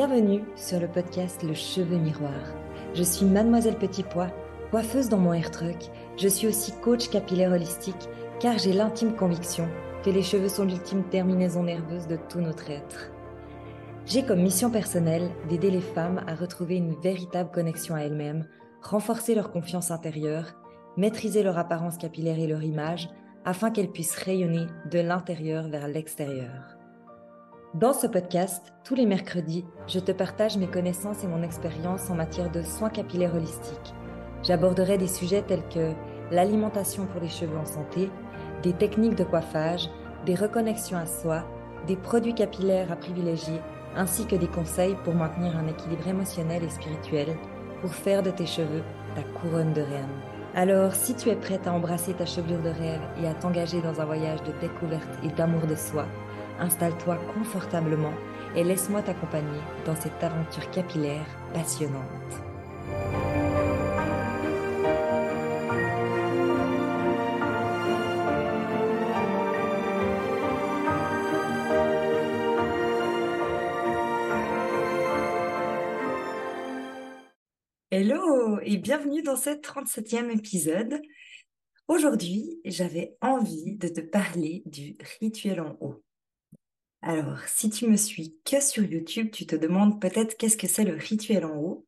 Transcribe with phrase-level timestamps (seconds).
[0.00, 2.54] Bienvenue sur le podcast Le Cheveu Miroir.
[2.94, 4.30] Je suis Mademoiselle Petit Pois,
[4.70, 5.76] coiffeuse dans mon hair truck.
[6.16, 8.08] Je suis aussi coach capillaire holistique
[8.40, 9.68] car j'ai l'intime conviction
[10.02, 13.10] que les cheveux sont l'ultime terminaison nerveuse de tout notre être.
[14.06, 18.48] J'ai comme mission personnelle d'aider les femmes à retrouver une véritable connexion à elles-mêmes,
[18.80, 20.54] renforcer leur confiance intérieure,
[20.96, 23.10] maîtriser leur apparence capillaire et leur image
[23.44, 26.79] afin qu'elles puissent rayonner de l'intérieur vers l'extérieur.
[27.74, 32.16] Dans ce podcast, tous les mercredis, je te partage mes connaissances et mon expérience en
[32.16, 33.94] matière de soins capillaires holistiques.
[34.42, 35.92] J'aborderai des sujets tels que
[36.32, 38.10] l'alimentation pour les cheveux en santé,
[38.64, 39.88] des techniques de coiffage,
[40.26, 41.44] des reconnexions à soi,
[41.86, 43.60] des produits capillaires à privilégier,
[43.94, 47.36] ainsi que des conseils pour maintenir un équilibre émotionnel et spirituel
[47.82, 48.82] pour faire de tes cheveux
[49.14, 50.20] ta couronne de reine.
[50.56, 54.00] Alors, si tu es prête à embrasser ta chevelure de rêve et à t'engager dans
[54.00, 56.06] un voyage de découverte et d'amour de soi,
[56.60, 58.14] installe-toi confortablement
[58.54, 62.04] et laisse-moi t'accompagner dans cette aventure capillaire passionnante.
[77.92, 81.00] Hello et bienvenue dans ce 37e épisode.
[81.88, 86.00] Aujourd'hui, j'avais envie de te parler du rituel en haut.
[87.02, 90.84] Alors, si tu me suis que sur YouTube, tu te demandes peut-être qu'est-ce que c'est
[90.84, 91.86] le rituel en haut.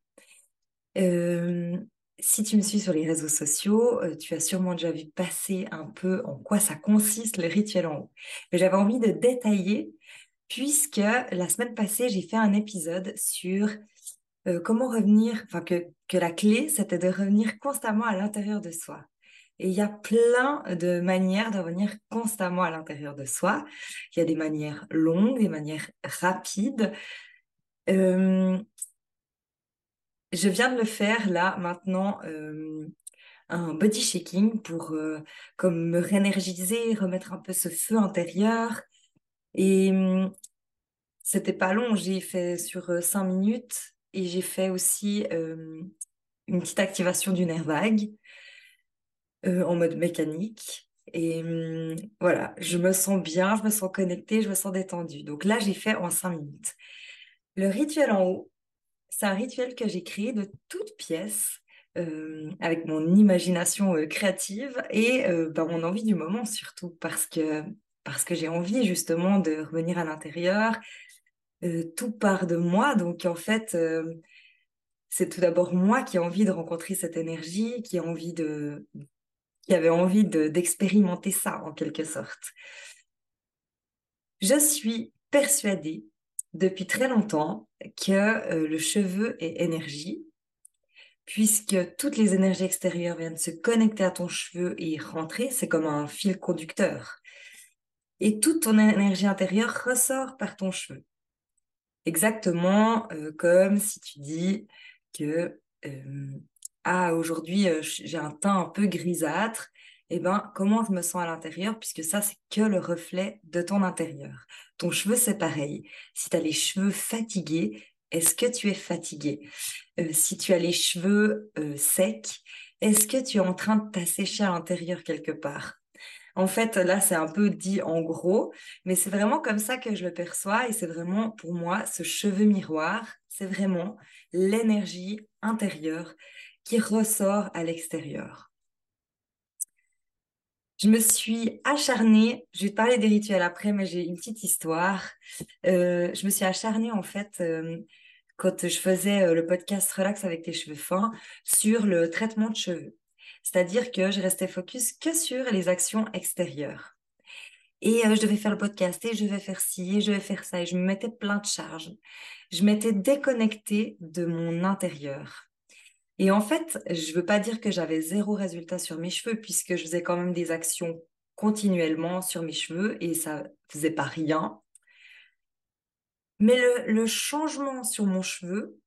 [0.97, 1.77] Euh,
[2.19, 5.67] si tu me suis sur les réseaux sociaux, euh, tu as sûrement déjà vu passer
[5.71, 8.11] un peu en quoi ça consiste le rituel en haut.
[8.53, 9.95] J'avais envie de détailler
[10.49, 13.69] puisque la semaine passée, j'ai fait un épisode sur
[14.47, 19.05] euh, comment revenir, enfin que la clé, c'était de revenir constamment à l'intérieur de soi.
[19.63, 23.65] Et il y a plein de manières de revenir constamment à l'intérieur de soi.
[24.11, 26.93] Il y a des manières longues, des manières rapides.
[27.89, 28.59] Euh,
[30.33, 32.89] je viens de le faire là maintenant, euh,
[33.51, 35.21] un body shaking pour euh,
[35.57, 38.83] comme me réénergiser, remettre un peu ce feu intérieur.
[39.55, 39.93] Et
[41.23, 47.33] c'était pas long, j'ai fait sur cinq minutes et j'ai fait aussi une petite activation
[47.33, 48.11] du nerf vague.
[49.45, 50.89] Euh, en mode mécanique.
[51.13, 55.25] Et hum, voilà, je me sens bien, je me sens connectée, je me sens détendue.
[55.25, 56.75] Donc là, j'ai fait en cinq minutes.
[57.57, 58.51] Le rituel en haut,
[59.09, 61.59] c'est un rituel que j'ai créé de toutes pièces.
[61.99, 67.65] Euh, avec mon imagination euh, créative et ben, mon envie du moment surtout parce que
[68.03, 70.81] parce que j'ai envie justement de revenir à l'intérieur
[71.95, 73.77] tout part de moi donc en fait
[75.11, 78.87] c'est tout d'abord moi qui ai envie de rencontrer cette énergie qui a envie de
[79.63, 82.53] qui avait envie d'expérimenter ça en quelque sorte.
[84.41, 86.05] Je suis persuadée
[86.53, 90.27] depuis très longtemps que euh, le cheveu est énergie,
[91.25, 95.87] puisque toutes les énergies extérieures viennent se connecter à ton cheveu et rentrer, c'est comme
[95.87, 97.21] un fil conducteur.
[98.21, 101.05] Et toute ton énergie intérieure ressort par ton cheveu.
[102.05, 104.67] Exactement euh, comme si tu dis
[105.17, 106.41] que euh,
[106.85, 109.71] ah aujourd'hui euh, j'ai un teint un peu grisâtre,
[110.11, 113.41] et eh ben comment je me sens à l'intérieur puisque ça c'est que le reflet
[113.45, 114.47] de ton intérieur.
[114.77, 115.89] Ton cheveu c'est pareil.
[116.15, 119.49] Si tu as les cheveux fatigués, est-ce que tu es fatigué?
[119.99, 122.43] Euh, Si tu as les cheveux euh, secs,
[122.83, 125.77] est-ce que tu es en train de t'assécher à l'intérieur quelque part?
[126.35, 128.53] En fait, là, c'est un peu dit en gros,
[128.85, 132.03] mais c'est vraiment comme ça que je le perçois et c'est vraiment pour moi ce
[132.03, 133.97] cheveu miroir, c'est vraiment
[134.33, 136.15] l'énergie intérieure
[136.73, 138.51] qui ressort à l'extérieur.
[140.79, 144.43] Je me suis acharnée, je vais te parler des rituels après, mais j'ai une petite
[144.43, 145.07] histoire.
[145.67, 147.77] Euh, je me suis acharnée en fait euh,
[148.39, 151.13] quand je faisais euh, le podcast Relax avec tes cheveux fins
[151.45, 152.97] sur le traitement de cheveux.
[153.43, 156.97] C'est-à-dire que je restais focus que sur les actions extérieures.
[157.83, 160.45] Et je devais faire le podcast et je vais faire ci et je vais faire
[160.45, 161.91] ça et je me mettais plein de charges.
[162.51, 165.52] Je m'étais déconnectée de mon intérieur.
[166.23, 169.41] Et en fait, je ne veux pas dire que j'avais zéro résultat sur mes cheveux,
[169.41, 171.03] puisque je faisais quand même des actions
[171.35, 174.61] continuellement sur mes cheveux et ça faisait pas rien.
[176.39, 178.79] Mais le, changement sur mon cheveu,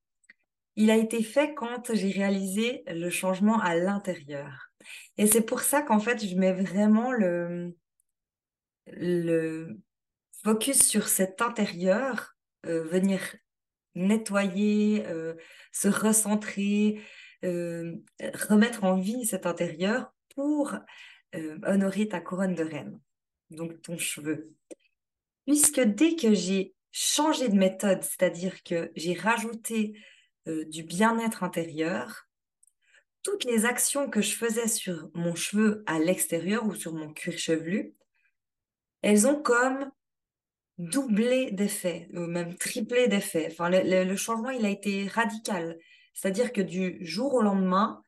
[0.77, 4.69] il a été fait quand j'ai réalisé le changement à l'intérieur.
[5.17, 7.75] Et c'est pour ça qu'en fait, je mets vraiment le,
[8.88, 9.77] le
[10.41, 13.19] focus sur cet intérieur, euh, venir
[13.95, 15.33] nettoyer, euh,
[15.73, 17.01] se recentrer,
[17.45, 17.95] euh,
[18.50, 20.75] remettre en vie cet intérieur pour
[21.36, 23.00] euh, honorer ta couronne de reine,
[23.51, 24.53] donc ton cheveu.
[25.45, 30.00] Puisque dès que j'ai changé de méthode, c'est-à-dire que j'ai rajouté
[30.47, 32.27] euh, du bien-être intérieur.
[33.24, 37.38] Toutes les actions que je faisais sur mon cheveu à l'extérieur ou sur mon cuir
[37.38, 37.95] chevelu,
[39.01, 39.91] elles ont comme
[40.77, 43.48] doublé d'effet, ou même triplé d'effet.
[43.51, 45.80] Enfin, le, changement, il a été radical.
[46.15, 48.01] C'est-à-dire que du jour au lendemain,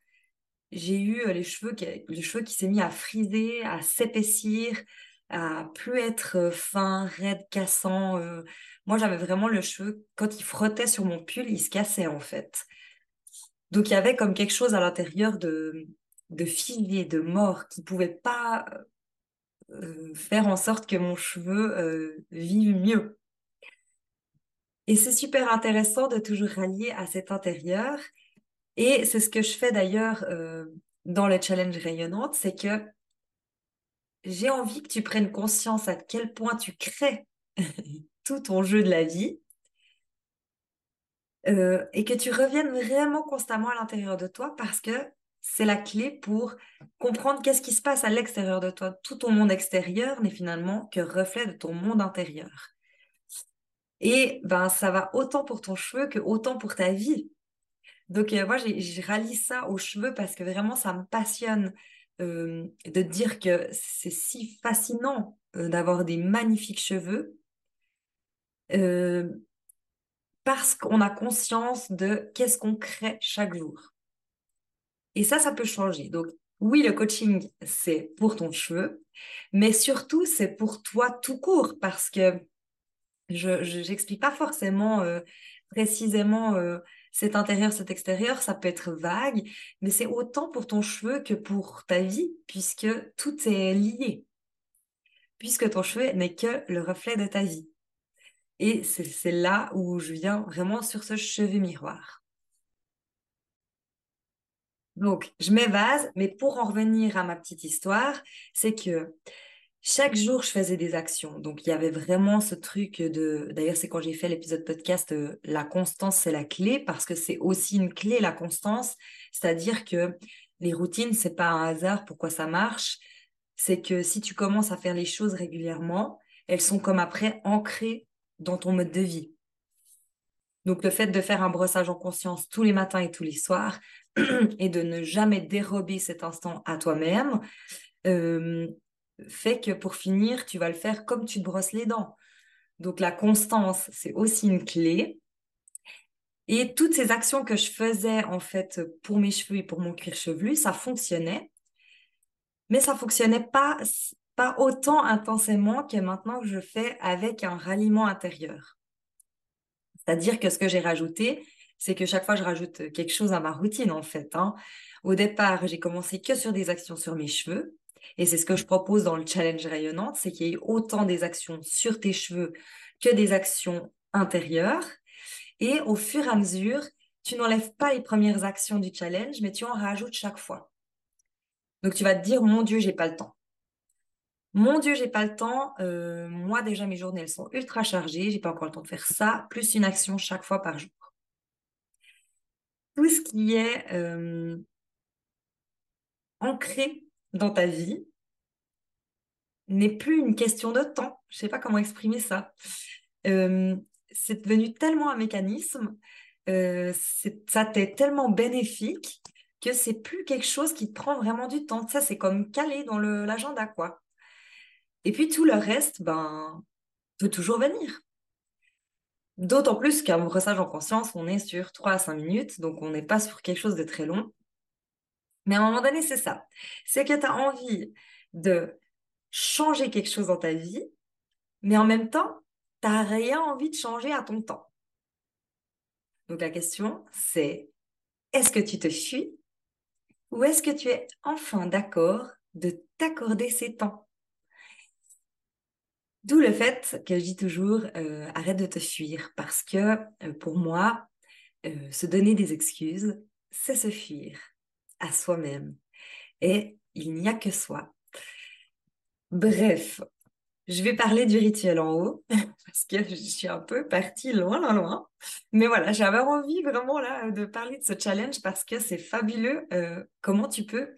[0.71, 4.81] j'ai eu euh, les cheveux qui, les cheveux qui s'est mis à friser, à s'épaissir,
[5.29, 8.17] à plus être euh, fin, raide, cassant.
[8.17, 8.43] Euh.
[8.85, 12.21] Moi, j'avais vraiment le cheveu, quand il frottait sur mon pull, il se cassait en
[12.21, 12.65] fait.
[13.71, 15.87] Donc, il y avait comme quelque chose à l'intérieur de,
[16.29, 16.45] de
[17.03, 18.65] de mort, qui pouvait pas
[20.15, 23.17] faire en sorte que mon cheveu vive mieux.
[24.87, 27.99] Et c'est super intéressant de toujours rallier à cet intérieur.
[28.77, 30.65] Et c'est ce que je fais d'ailleurs euh,
[31.05, 32.85] dans le challenge rayonnante, c'est que
[34.23, 37.25] j'ai envie que tu prennes conscience à quel point tu crées
[38.23, 39.39] tout ton jeu de la vie
[41.47, 44.91] euh, et que tu reviennes vraiment constamment à l'intérieur de toi parce que
[45.41, 46.55] c'est la clé pour
[46.99, 48.91] comprendre qu'est-ce qui se passe à l'extérieur de toi.
[49.03, 52.76] Tout ton monde extérieur n'est finalement que reflet de ton monde intérieur.
[53.99, 57.29] Et ben, ça va autant pour ton cheveu que autant pour ta vie.
[58.09, 61.73] Donc, euh, moi, j'ai rallie ça aux cheveux parce que vraiment, ça me passionne
[62.21, 67.33] euh, de dire que c'est si fascinant euh, d'avoir des magnifiques cheveux
[70.43, 73.93] parce qu'on a conscience de qu'est-ce qu'on crée chaque jour.
[75.15, 76.09] Et ça, ça peut changer.
[76.09, 76.27] Donc,
[76.59, 79.03] oui, le coaching, c'est pour ton cheveu,
[79.53, 82.41] mais surtout, c'est pour toi tout court parce que
[83.29, 85.03] je n'explique pas forcément
[85.69, 86.55] précisément
[87.11, 89.49] cet intérieur, cet extérieur, ça peut être vague,
[89.81, 94.23] mais c'est autant pour ton cheveu que pour ta vie, puisque tout est lié.
[95.39, 97.67] Puisque ton cheveu n'est que le reflet de ta vie.
[98.59, 102.23] Et c'est là où je viens vraiment sur ce cheveu miroir.
[104.95, 108.19] Donc, je m'évase, mais pour en revenir à ma petite histoire,
[108.53, 109.15] c'est que
[109.81, 111.39] chaque jour, je faisais des actions.
[111.39, 113.49] Donc, il y avait vraiment ce truc de...
[113.51, 117.15] D'ailleurs, c'est quand j'ai fait l'épisode podcast, euh, la constance, c'est la clé, parce que
[117.15, 118.95] c'est aussi une clé, la constance.
[119.31, 120.17] C'est-à-dire que
[120.59, 122.97] les routines, c'est pas un hasard pourquoi ça marche.
[123.55, 128.07] C'est que si tu commences à faire les choses régulièrement, elles sont comme après ancrées
[128.39, 129.31] dans ton mode de vie.
[130.65, 133.37] Donc, le fait de faire un brossage en conscience tous les matins et tous les
[133.37, 133.79] soirs
[134.59, 137.39] et de ne jamais dérober cet instant à toi-même,
[138.05, 138.67] euh,
[139.27, 142.15] fait que pour finir, tu vas le faire comme tu te brosses les dents.
[142.79, 145.19] Donc la constance, c'est aussi une clé.
[146.47, 149.93] Et toutes ces actions que je faisais en fait pour mes cheveux et pour mon
[149.93, 151.51] cuir chevelu, ça fonctionnait.
[152.69, 153.77] Mais ça fonctionnait pas,
[154.35, 158.77] pas autant intensément que maintenant que je fais avec un ralliement intérieur.
[159.97, 161.45] C'est-à-dire que ce que j'ai rajouté,
[161.77, 164.35] c'est que chaque fois je rajoute quelque chose à ma routine en fait.
[164.35, 164.55] Hein.
[165.03, 167.77] Au départ, j'ai commencé que sur des actions sur mes cheveux.
[168.17, 171.03] Et c'est ce que je propose dans le challenge rayonnante, c'est qu'il y ait autant
[171.03, 172.53] des actions sur tes cheveux
[173.01, 174.85] que des actions intérieures.
[175.59, 176.81] Et au fur et à mesure,
[177.23, 180.71] tu n'enlèves pas les premières actions du challenge, mais tu en rajoutes chaque fois.
[181.83, 183.35] Donc tu vas te dire, mon Dieu, j'ai pas le temps.
[184.53, 185.75] Mon Dieu, j'ai pas le temps.
[185.79, 188.31] Euh, moi, déjà, mes journées, elles sont ultra chargées.
[188.31, 190.89] J'ai pas encore le temps de faire ça, plus une action chaque fois par jour.
[192.95, 194.57] Tout ce qui est euh,
[196.39, 198.05] ancré dans ta vie
[199.67, 201.21] n'est plus une question de temps.
[201.29, 202.53] Je ne sais pas comment exprimer ça.
[203.27, 203.75] Euh,
[204.11, 205.97] c'est devenu tellement un mécanisme,
[206.49, 206.93] euh,
[207.47, 209.21] ça t'est tellement bénéfique
[209.61, 211.87] que c'est plus quelque chose qui prend vraiment du temps.
[211.87, 214.01] Ça, c'est comme calé dans l'agenda, quoi.
[215.03, 216.63] Et puis tout le reste, ben,
[217.17, 218.01] peut toujours venir.
[219.37, 222.89] D'autant plus qu'un brossage en conscience, on est sur 3 à 5 minutes, donc on
[222.89, 224.31] n'est pas sur quelque chose de très long.
[225.47, 226.45] Mais à un moment donné, c'est ça.
[226.85, 227.93] C'est que tu as envie
[228.33, 228.77] de
[229.31, 230.83] changer quelque chose dans ta vie,
[231.61, 232.41] mais en même temps,
[232.81, 234.69] tu n'as rien envie de changer à ton temps.
[236.27, 237.69] Donc la question, c'est
[238.33, 239.39] est-ce que tu te fuis
[240.31, 244.05] ou est-ce que tu es enfin d'accord de t'accorder ces temps?
[246.25, 250.33] D'où le fait que je dis toujours euh, arrête de te fuir parce que euh,
[250.37, 251.07] pour moi,
[251.65, 253.17] euh, se donner des excuses,
[253.49, 254.37] c'est se fuir
[254.99, 255.75] à soi-même.
[256.41, 257.93] Et il n'y a que soi.
[259.31, 260.01] Bref,
[260.67, 264.59] je vais parler du rituel en haut parce que je suis un peu partie loin,
[264.59, 265.07] loin, loin.
[265.51, 269.65] Mais voilà, j'avais envie vraiment là de parler de ce challenge parce que c'est fabuleux
[269.73, 270.93] euh, comment tu peux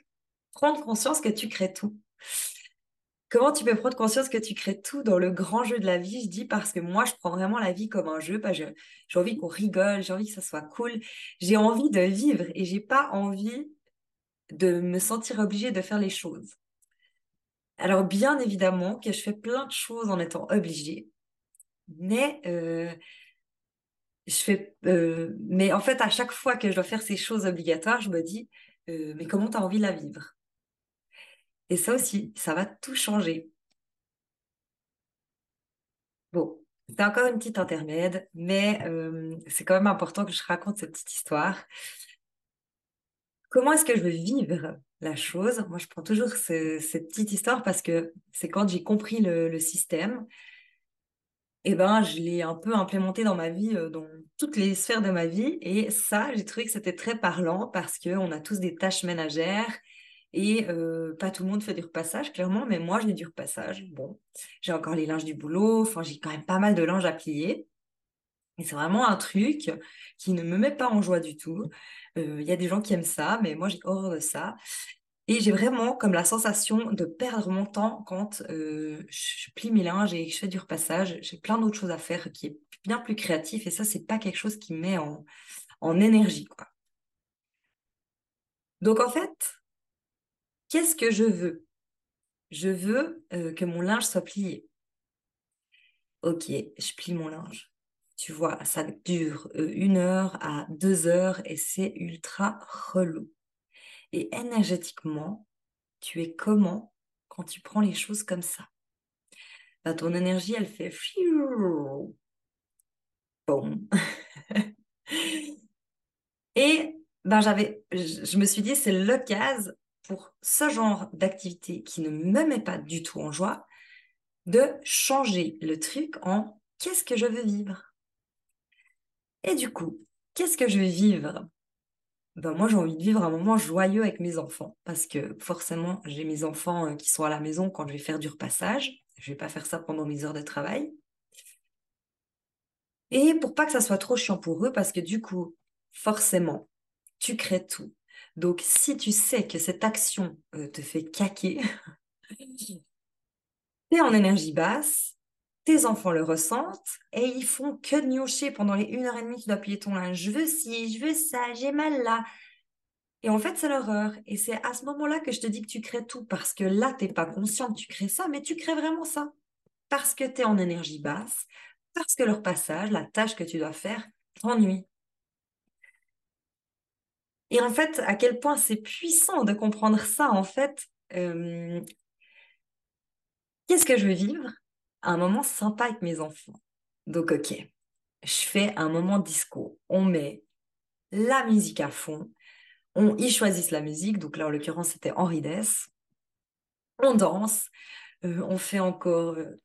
[0.53, 1.95] prendre conscience que tu crées tout?
[3.29, 5.99] Comment tu peux prendre conscience que tu crées tout dans le grand jeu de la
[5.99, 6.23] vie?
[6.23, 8.41] Je dis parce que moi, je prends vraiment la vie comme un jeu.
[9.07, 10.99] J'ai envie qu'on rigole, j'ai envie que ça soit cool.
[11.39, 13.67] J'ai envie de vivre et j'ai pas envie
[14.51, 16.55] de me sentir obligée de faire les choses.
[17.77, 21.09] Alors, bien évidemment que je fais plein de choses en étant obligée,
[21.97, 22.93] mais euh,
[24.27, 27.45] je fais, euh, mais en fait, à chaque fois que je dois faire ces choses
[27.45, 28.49] obligatoires, je me dis,
[28.89, 30.35] euh, mais comment tu as envie de la vivre?
[31.69, 33.49] Et ça aussi, ça va tout changer.
[36.33, 38.79] Bon, c'est encore une petite intermède, mais
[39.47, 41.57] c'est quand même important que je raconte cette petite histoire.
[43.49, 45.65] Comment est-ce que je veux vivre la chose?
[45.69, 50.27] Moi, je prends toujours cette petite histoire parce que c'est quand j'ai compris le, système,
[51.65, 54.05] eh ben, je l'ai un peu implémenté dans ma vie, euh, dans
[54.37, 55.57] toutes les sphères de ma vie.
[55.61, 59.77] Et ça, j'ai trouvé que c'était très parlant parce qu'on a tous des tâches ménagères
[60.31, 63.83] et euh, pas tout le monde fait du repassage, clairement, mais moi, j'ai du repassage.
[63.91, 64.19] Bon,
[64.61, 67.11] j'ai encore les linges du boulot, enfin, j'ai quand même pas mal de linge à
[67.11, 67.67] plier.
[68.63, 69.71] C'est vraiment un truc
[70.17, 71.69] qui ne me met pas en joie du tout.
[72.17, 74.55] Euh, il y a des gens qui aiment ça, mais moi, j'ai horreur de ça.
[75.27, 79.83] Et j'ai vraiment comme la sensation de perdre mon temps quand euh, je plie mes
[79.83, 81.19] linges et je fais du repassage.
[81.21, 83.67] J'ai plein d'autres choses à faire qui est bien plus créatif.
[83.67, 85.25] Et ça, c'est pas quelque chose qui me met en,
[85.81, 86.67] en énergie, quoi.
[88.81, 89.59] Donc, en fait,
[90.69, 91.65] Qu'est-ce que je veux?
[92.51, 94.67] Je veux euh, que mon linge soit plié.
[96.21, 97.71] Ok, je plie mon linge.
[98.19, 102.59] Tu vois, ça dure euh, une heure à deux heures et c'est ultra
[102.91, 103.31] relou.
[104.11, 105.47] Et énergétiquement,
[106.01, 106.93] tu es comment
[107.29, 108.67] quand tu prends les choses comme ça?
[109.85, 110.93] Bah, Ton énergie, elle fait...
[113.47, 113.87] Bon.
[116.55, 119.71] et ben, je me suis dit, c'est l'occasion
[120.03, 123.65] pour ce genre d'activité qui ne me met pas du tout en joie,
[124.45, 127.88] de changer le truc en qu'est-ce que je veux vivre?
[129.43, 129.99] Et du coup,
[130.33, 131.47] qu'est-ce que je veux vivre?
[132.35, 136.01] Ben moi, j'ai envie de vivre un moment joyeux avec mes enfants parce que forcément,
[136.05, 139.03] j'ai mes enfants euh, qui sont à la maison quand je vais faire du repassage.
[139.17, 140.93] Je vais pas faire ça pendant mes heures de travail.
[143.11, 145.55] Et pour pas que ça soit trop chiant pour eux, parce que du coup,
[145.91, 146.69] forcément,
[147.17, 147.93] tu crées tout.
[148.35, 151.59] Donc, si tu sais que cette action euh, te fait caquer,
[152.39, 152.81] tu
[153.91, 155.18] es en énergie basse,
[155.65, 159.21] tes enfants le ressentent et ils font que de gnocher pendant les une heure et
[159.21, 160.17] demie que tu dois plier ton linge.
[160.17, 162.23] Je veux ci, je veux ça, j'ai mal là.
[163.21, 164.13] Et en fait, c'est l'horreur.
[164.25, 166.63] Et c'est à ce moment-là que je te dis que tu crées tout parce que
[166.63, 169.33] là, tu n'es pas conscient que tu crées ça, mais tu crées vraiment ça.
[169.89, 171.45] Parce que tu es en énergie basse,
[171.93, 174.85] parce que leur passage, la tâche que tu dois faire, t'ennuie.
[177.51, 180.87] Et en fait, à quel point c'est puissant de comprendre ça, en fait.
[181.15, 181.81] Euh,
[183.67, 184.51] qu'est-ce que je veux vivre?
[185.01, 186.59] Un moment sympa avec mes enfants.
[187.07, 187.53] Donc, ok,
[188.23, 189.79] je fais un moment disco.
[189.89, 190.43] On met
[191.11, 192.29] la musique à fond.
[192.95, 194.19] On, ils choisissent la musique.
[194.19, 195.87] Donc là, en l'occurrence, c'était Henri Dess.
[196.99, 197.69] On danse.
[198.25, 199.59] Euh, on fait encore euh,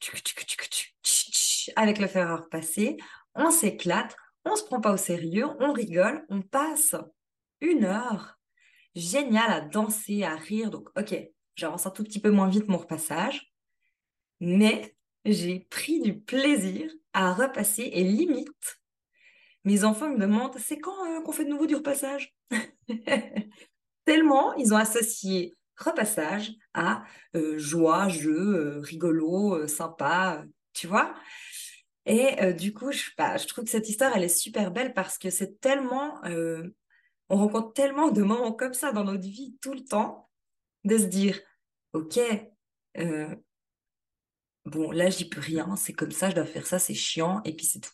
[1.77, 2.97] avec le fer à repasser.
[3.35, 4.17] On s'éclate.
[4.45, 5.47] On se prend pas au sérieux.
[5.59, 6.25] On rigole.
[6.29, 6.95] On passe
[7.61, 8.39] une heure
[8.95, 10.71] génial à danser, à rire.
[10.71, 11.17] Donc, ok,
[11.57, 13.53] j'avance un tout petit peu moins vite mon repassage,
[14.41, 18.81] mais j'ai pris du plaisir à repasser et limite,
[19.65, 22.35] mes enfants me demandent c'est quand euh, qu'on fait de nouveau du repassage
[24.05, 27.05] Tellement ils ont associé repassage à
[27.35, 31.15] euh, joie, jeu, euh, rigolo, sympa, tu vois?
[32.07, 35.17] Et du coup, je, bah, je, trouve que cette histoire, elle est super belle parce
[35.17, 36.21] que c'est tellement
[37.31, 40.29] on rencontre tellement de moments comme ça dans notre vie tout le temps,
[40.85, 41.41] de se dire,
[41.95, 42.21] ok,
[44.65, 47.55] bon, là, j'y peux rien, c'est comme ça, je dois faire ça, c'est chiant, et
[47.55, 47.93] puis c'est tout.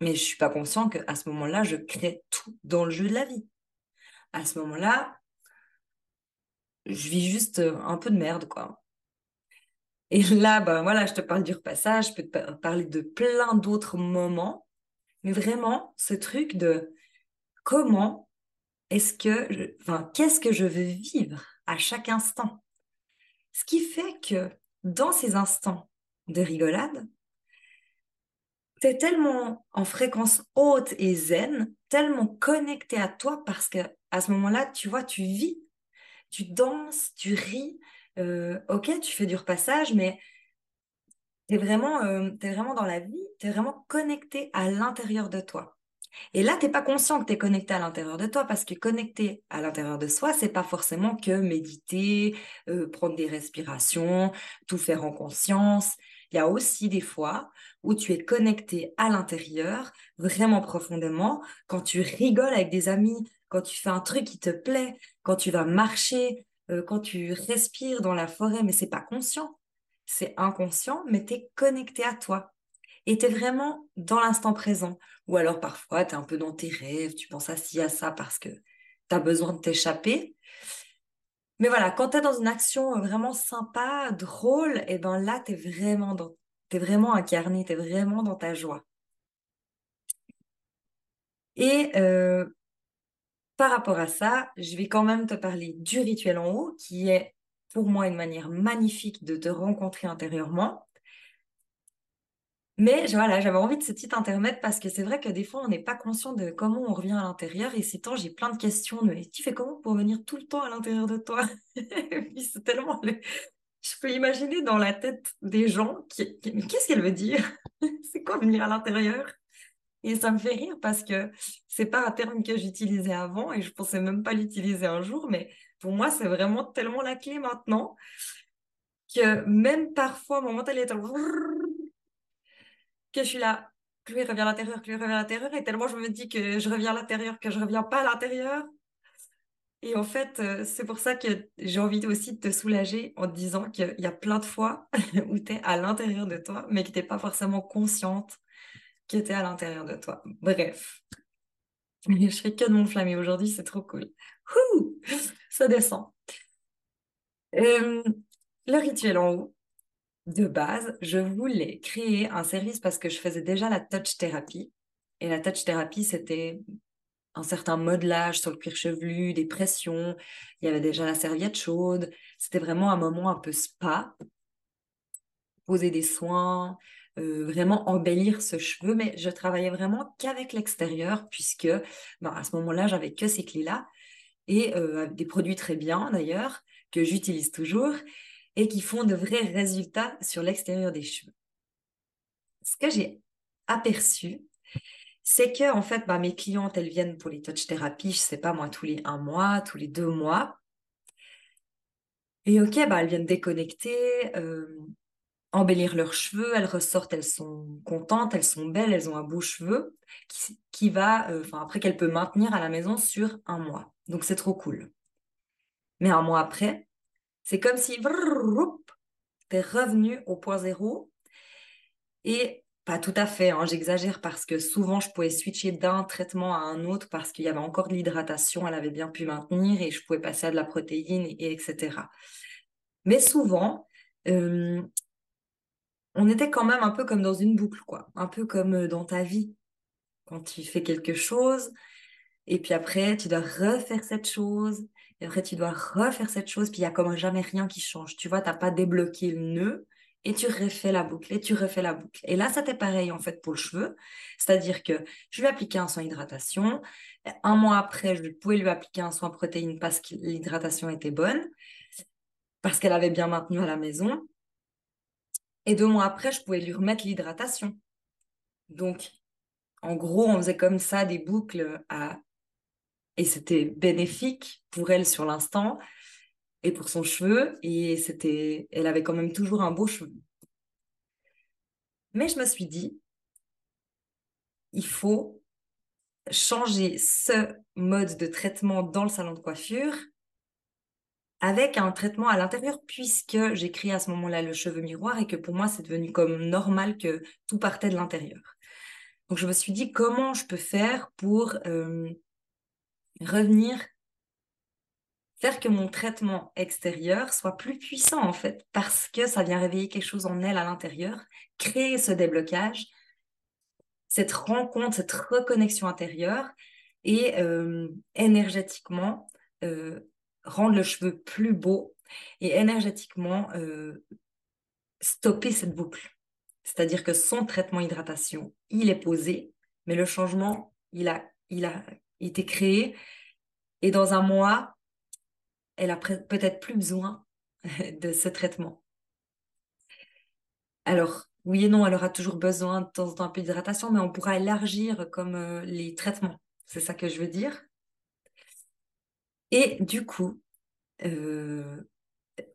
[0.00, 3.14] Mais je suis pas conscient qu'à ce moment-là, je crée tout dans le jeu de
[3.14, 3.46] la vie.
[4.32, 5.20] À ce moment-là,
[6.86, 8.82] je vis juste euh, un peu de merde, quoi.
[10.10, 13.54] Et là, ben voilà, je te parle du repassage, je peux te parler de plein
[13.54, 14.66] d'autres moments,
[15.22, 16.94] mais vraiment, ce truc de
[17.64, 18.28] comment
[18.90, 22.62] est-ce que, enfin, qu'est-ce que je veux vivre à chaque instant?
[23.52, 24.50] Ce qui fait que
[24.84, 25.88] dans ces instants
[26.28, 27.06] de rigolade,
[28.80, 33.78] tu es tellement en fréquence haute et zen, tellement connecté à toi parce que
[34.10, 35.58] à ce moment-là, tu vois, tu vis,
[36.30, 37.80] tu danses, tu ris.
[38.18, 40.20] Euh, ok, tu fais du repassage, mais
[41.48, 45.40] tu es, euh, es vraiment dans la vie, tu es vraiment connecté à l'intérieur de
[45.40, 45.76] toi.
[46.32, 48.64] Et là, tu n'es pas conscient que tu es connecté à l'intérieur de toi parce
[48.64, 52.36] que connecté à l'intérieur de soi, c'est pas forcément que méditer,
[52.68, 54.32] euh, prendre des respirations,
[54.66, 55.94] tout faire en conscience.
[56.32, 57.50] Il y a aussi des fois
[57.82, 63.62] où tu es connecté à l'intérieur, vraiment profondément, quand tu rigoles avec des amis, quand
[63.62, 68.00] tu fais un truc qui te plaît, quand tu vas marcher, euh, quand tu respires
[68.00, 69.58] dans la forêt, mais c'est pas conscient,
[70.06, 72.53] c'est inconscient, mais tu es connecté à toi
[73.06, 74.98] et tu es vraiment dans l'instant présent.
[75.26, 77.88] Ou alors parfois, tu es un peu dans tes rêves, tu penses à ci, à
[77.88, 80.36] ça parce que tu as besoin de t'échapper.
[81.58, 85.42] Mais voilà, quand tu es dans une action vraiment sympa, drôle, et eh ben là,
[85.44, 86.34] tu es vraiment dans
[86.72, 88.84] es vraiment incarné, tu es vraiment dans ta joie.
[91.56, 92.46] Et euh,
[93.56, 97.08] par rapport à ça, je vais quand même te parler du rituel en haut, qui
[97.08, 97.34] est
[97.72, 100.86] pour moi une manière magnifique de te rencontrer intérieurement.
[102.76, 105.62] Mais voilà, j'avais envie de ce petit intermède parce que c'est vrai que des fois,
[105.64, 107.72] on n'est pas conscient de comment on revient à l'intérieur.
[107.76, 108.98] Et ces temps, j'ai plein de questions.
[109.02, 111.42] Mais tu fais comment pour venir tout le temps à l'intérieur de toi?
[111.76, 113.00] C'est tellement.
[113.04, 117.52] Je peux imaginer dans la tête des gens qui, mais qu'est-ce qu'elle veut dire?
[118.12, 119.26] C'est quoi venir à l'intérieur?
[120.02, 121.30] Et ça me fait rire parce que
[121.66, 125.30] c'est pas un terme que j'utilisais avant et je pensais même pas l'utiliser un jour.
[125.30, 125.50] Mais
[125.80, 127.96] pour moi, c'est vraiment tellement la clé maintenant
[129.14, 130.90] que même parfois, mon mental est
[133.14, 133.70] que je suis là,
[134.04, 136.28] que lui revient à l'intérieur, que lui revient à l'intérieur, et tellement je me dis
[136.28, 138.64] que je reviens à l'intérieur, que je reviens pas à l'intérieur.
[139.82, 143.28] Et en fait, euh, c'est pour ça que j'ai envie aussi de te soulager en
[143.28, 144.88] te disant qu'il y a plein de fois
[145.28, 148.38] où tu es à l'intérieur de toi, mais que tu n'es pas forcément consciente
[149.08, 150.22] que tu es à l'intérieur de toi.
[150.24, 151.02] Bref,
[152.08, 154.10] je fais que de m'enflammer aujourd'hui, c'est trop cool.
[154.56, 155.00] Ouh,
[155.50, 156.06] ça descend.
[157.54, 158.02] Euh,
[158.66, 159.54] le rituel en haut,
[160.26, 164.72] de base, je voulais créer un service parce que je faisais déjà la touch thérapie.
[165.20, 166.60] Et la touch thérapie, c'était
[167.34, 170.16] un certain modelage sur le cuir chevelu, des pressions.
[170.60, 172.10] Il y avait déjà la serviette chaude.
[172.38, 174.16] C'était vraiment un moment un peu spa.
[175.66, 176.78] Poser des soins,
[177.18, 178.94] euh, vraiment embellir ce cheveu.
[178.94, 181.68] Mais je travaillais vraiment qu'avec l'extérieur puisque
[182.20, 183.86] ben, à ce moment-là, j'avais que ces clés-là
[184.46, 187.94] et euh, des produits très bien d'ailleurs que j'utilise toujours
[188.56, 191.32] et qui font de vrais résultats sur l'extérieur des cheveux.
[192.62, 193.20] Ce que j'ai
[193.66, 194.42] aperçu,
[195.22, 198.38] c'est que en fait, bah, mes clientes, elles viennent pour les touch thérapies, je sais
[198.38, 200.58] pas moi, tous les un mois, tous les deux mois.
[202.46, 204.78] Et ok, bah, elles viennent déconnecter, euh,
[205.52, 209.40] embellir leurs cheveux, elles ressortent, elles sont contentes, elles sont belles, elles ont un beau
[209.40, 209.96] cheveu
[210.72, 213.94] qui, va, euh, enfin après qu'elle peut maintenir à la maison sur un mois.
[214.08, 214.90] Donc c'est trop cool.
[216.00, 216.86] Mais un mois après,
[217.44, 221.10] c'est comme si tu es revenu au point zéro.
[222.24, 226.54] Et pas tout à fait, hein, j'exagère parce que souvent je pouvais switcher d'un traitement
[226.54, 229.80] à un autre parce qu'il y avait encore de l'hydratation, elle avait bien pu maintenir
[229.80, 231.96] et je pouvais passer à de la protéine, et, etc.
[233.04, 233.88] Mais souvent,
[234.28, 234.82] euh,
[236.14, 238.08] on était quand même un peu comme dans une boucle, quoi.
[238.16, 239.54] Un peu comme euh, dans ta vie.
[240.26, 241.70] Quand tu fais quelque chose,
[242.46, 244.86] et puis après, tu dois refaire cette chose,
[245.24, 247.80] et après, tu dois refaire cette chose, puis il y a comme jamais rien qui
[247.80, 248.14] change.
[248.14, 249.86] Tu vois, tu n'as pas débloqué le nœud
[250.26, 252.20] et tu refais la boucle et tu refais la boucle.
[252.24, 253.96] Et là, c'était pareil en fait pour le cheveu.
[254.36, 256.82] C'est-à-dire que je lui appliquais un soin hydratation.
[257.42, 261.42] Un mois après, je pouvais lui appliquer un soin protéine parce que l'hydratation était bonne,
[262.60, 264.28] parce qu'elle avait bien maintenu à la maison.
[265.64, 267.74] Et deux mois après, je pouvais lui remettre l'hydratation.
[268.68, 269.10] Donc,
[269.80, 272.18] en gros, on faisait comme ça des boucles à
[273.16, 275.78] et c'était bénéfique pour elle sur l'instant
[276.62, 277.58] et pour son cheveu.
[277.62, 280.12] Et c'était, elle avait quand même toujours un beau cheveu.
[282.12, 282.98] Mais je me suis dit,
[284.72, 285.42] il faut
[286.30, 289.94] changer ce mode de traitement dans le salon de coiffure
[291.40, 295.26] avec un traitement à l'intérieur puisque j'ai créé à ce moment-là le cheveu miroir et
[295.26, 298.40] que pour moi c'est devenu comme normal que tout partait de l'intérieur.
[299.28, 302.08] Donc je me suis dit comment je peux faire pour euh,
[303.20, 303.78] revenir
[305.44, 309.88] faire que mon traitement extérieur soit plus puissant en fait, parce que ça vient réveiller
[309.88, 311.20] quelque chose en elle à l'intérieur,
[311.58, 312.86] créer ce déblocage,
[314.08, 316.48] cette rencontre, cette reconnexion intérieure
[317.04, 319.28] et euh, énergétiquement
[319.64, 320.00] euh,
[320.44, 321.94] rendre le cheveu plus beau
[322.40, 324.04] et énergétiquement euh,
[325.00, 326.10] stopper cette boucle.
[326.62, 329.52] C'est-à-dire que son traitement hydratation, il est posé,
[329.86, 331.84] mais le changement, il a, il a
[332.26, 332.96] été créé.
[333.82, 334.76] Et dans un mois,
[335.76, 337.24] elle a peut-être plus besoin
[338.00, 338.82] de ce traitement.
[340.84, 343.90] Alors, oui et non, elle aura toujours besoin de temps en temps un peu d'hydratation,
[343.90, 346.40] mais on pourra élargir comme euh, les traitements.
[346.66, 347.64] C'est ça que je veux dire.
[349.50, 350.40] Et du coup,
[351.04, 351.82] euh,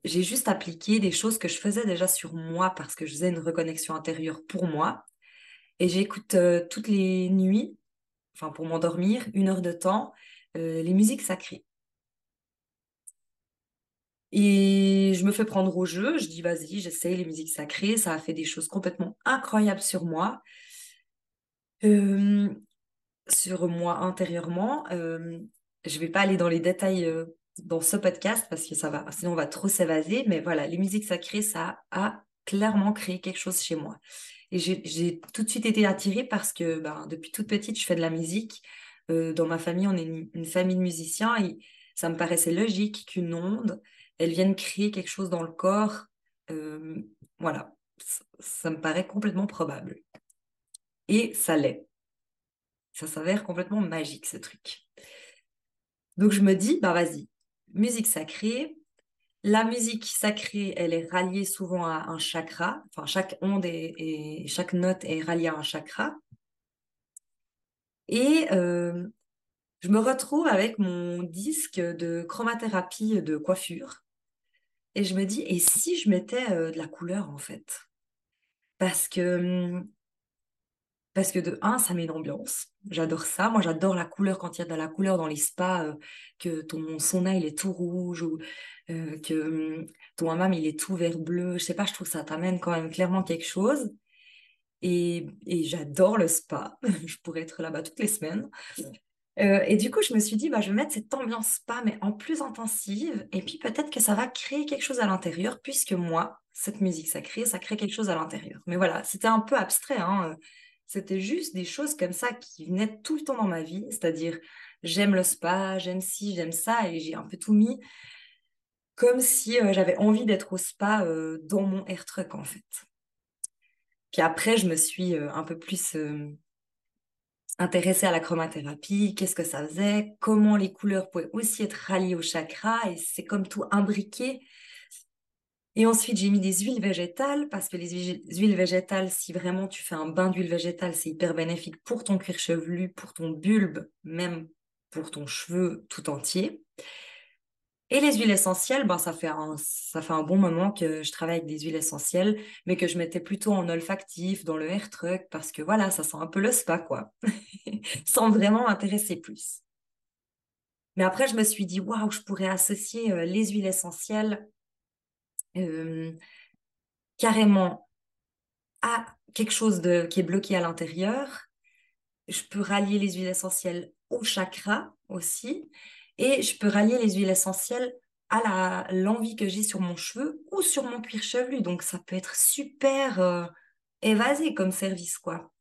[0.04, 3.30] j'ai juste appliqué des choses que je faisais déjà sur moi parce que je faisais
[3.30, 5.06] une reconnexion intérieure pour moi.
[5.80, 7.78] Et j'écoute euh, toutes les nuits,
[8.56, 10.14] pour m'endormir, une heure de temps,
[10.56, 11.64] les musiques sacrées.
[14.32, 18.14] Et je me fais prendre au jeu, je dis vas-y, j'essaye les musiques sacrées, ça
[18.14, 20.44] a fait des choses complètement incroyables sur moi,
[21.84, 22.50] euh,
[23.28, 24.86] sur moi intérieurement.
[24.92, 25.40] Euh,
[25.86, 27.26] je ne vais pas aller dans les détails euh,
[27.64, 30.78] dans ce podcast parce que ça va, sinon on va trop s'évaser, mais voilà, les
[30.78, 33.98] musiques sacrées, ça a clairement créé quelque chose chez moi.
[34.52, 37.96] Et j'ai tout de suite été attirée parce que ben, depuis toute petite, je fais
[37.96, 38.64] de la musique.
[39.10, 41.58] dans ma famille, on est une, famille de musiciens et
[41.96, 43.82] ça me paraissait logique qu'une onde
[44.20, 46.06] elles viennent créer quelque chose dans le corps.
[46.52, 47.02] Euh,
[47.40, 47.74] voilà,
[48.40, 49.96] ça, me paraît complètement probable.
[51.08, 51.88] Et ça l'est.
[52.92, 54.86] Ça s'avère complètement magique, ce truc.
[56.18, 57.30] Donc je me dis, bah vas-y,
[57.74, 58.76] musique sacrée.
[59.44, 62.84] La musique sacrée, elle est ralliée souvent à un chakra.
[62.90, 66.16] Enfin, chaque onde et, chaque note est ralliée à un chakra.
[68.10, 69.08] Et euh,
[69.82, 74.04] je me retrouve avec mon disque de chromathérapie de coiffure
[74.96, 77.88] et je me dis, et si je mettais euh, de la couleur en fait?
[78.78, 79.88] Parce que, hum,
[81.20, 82.68] parce que de un, ça met une ambiance.
[82.90, 83.50] J'adore ça.
[83.50, 85.94] Moi, j'adore la couleur quand il y a de la couleur dans les spas, euh,
[86.40, 88.38] que ton son il est tout rouge ou
[88.90, 91.58] euh, que hum, ton hammam il est tout vert bleu.
[91.58, 93.92] Je sais pas, je trouve que ça t'amène quand même clairement quelque chose.
[94.82, 96.78] Et, et j'adore le spa.
[97.06, 98.50] je pourrais être là-bas toutes les semaines.
[99.40, 101.82] Euh, et du coup, je me suis dit, bah, je vais mettre cette ambiance spa,
[101.84, 103.28] mais en plus intensive.
[103.34, 107.10] Et puis peut-être que ça va créer quelque chose à l'intérieur, puisque moi, cette musique
[107.10, 108.62] sacrée, ça crée quelque chose à l'intérieur.
[108.68, 109.98] Mais voilà, c'était un peu abstrait.
[109.98, 110.38] Hein.
[110.90, 113.86] C'était juste des choses comme ça qui venaient tout le temps dans ma vie.
[113.92, 114.40] C'est-à-dire,
[114.82, 116.90] j'aime le spa, j'aime ci, j'aime ça.
[116.90, 117.80] Et j'ai un peu tout mis
[118.96, 122.66] comme si euh, j'avais envie d'être au spa euh, dans mon air truck, en fait.
[124.12, 125.96] Puis après, je me suis un peu plus
[127.60, 132.16] intéressée à la chromathérapie, qu'est-ce que ça faisait, comment les couleurs pouvaient aussi être ralliées
[132.16, 134.40] au chakra, et c'est comme tout imbriqué.
[135.80, 139.82] Et ensuite, j'ai mis des huiles végétales, parce que les huiles végétales, si vraiment tu
[139.82, 143.90] fais un bain d'huile végétale, c'est hyper bénéfique pour ton cuir chevelu, pour ton bulbe,
[144.04, 144.50] même
[144.90, 146.62] pour ton cheveu tout entier.
[147.90, 151.12] Et les huiles essentielles, ben, ça, fait un, ça fait un bon moment que je
[151.14, 154.90] travaille avec des huiles essentielles, mais que je mettais plutôt en olfactif, dans le hair
[154.90, 157.14] truck, parce que voilà, ça sent un peu le spa, quoi,
[158.06, 159.62] sans vraiment m'intéresser plus.
[160.98, 164.46] Mais après, je me suis dit, waouh, je pourrais associer euh, les huiles essentielles
[167.18, 167.90] carrément
[168.82, 171.46] à quelque chose de, qui est bloqué à l'intérieur.
[172.28, 175.70] Je peux rallier les huiles essentielles au chakra aussi.
[176.18, 177.94] Et je peux rallier les huiles essentielles
[178.30, 181.62] à l'envie que j'ai sur mon cheveu ou sur mon cuir chevelu.
[181.62, 183.46] Donc ça peut être super euh,
[184.02, 185.52] évasé comme service, quoi.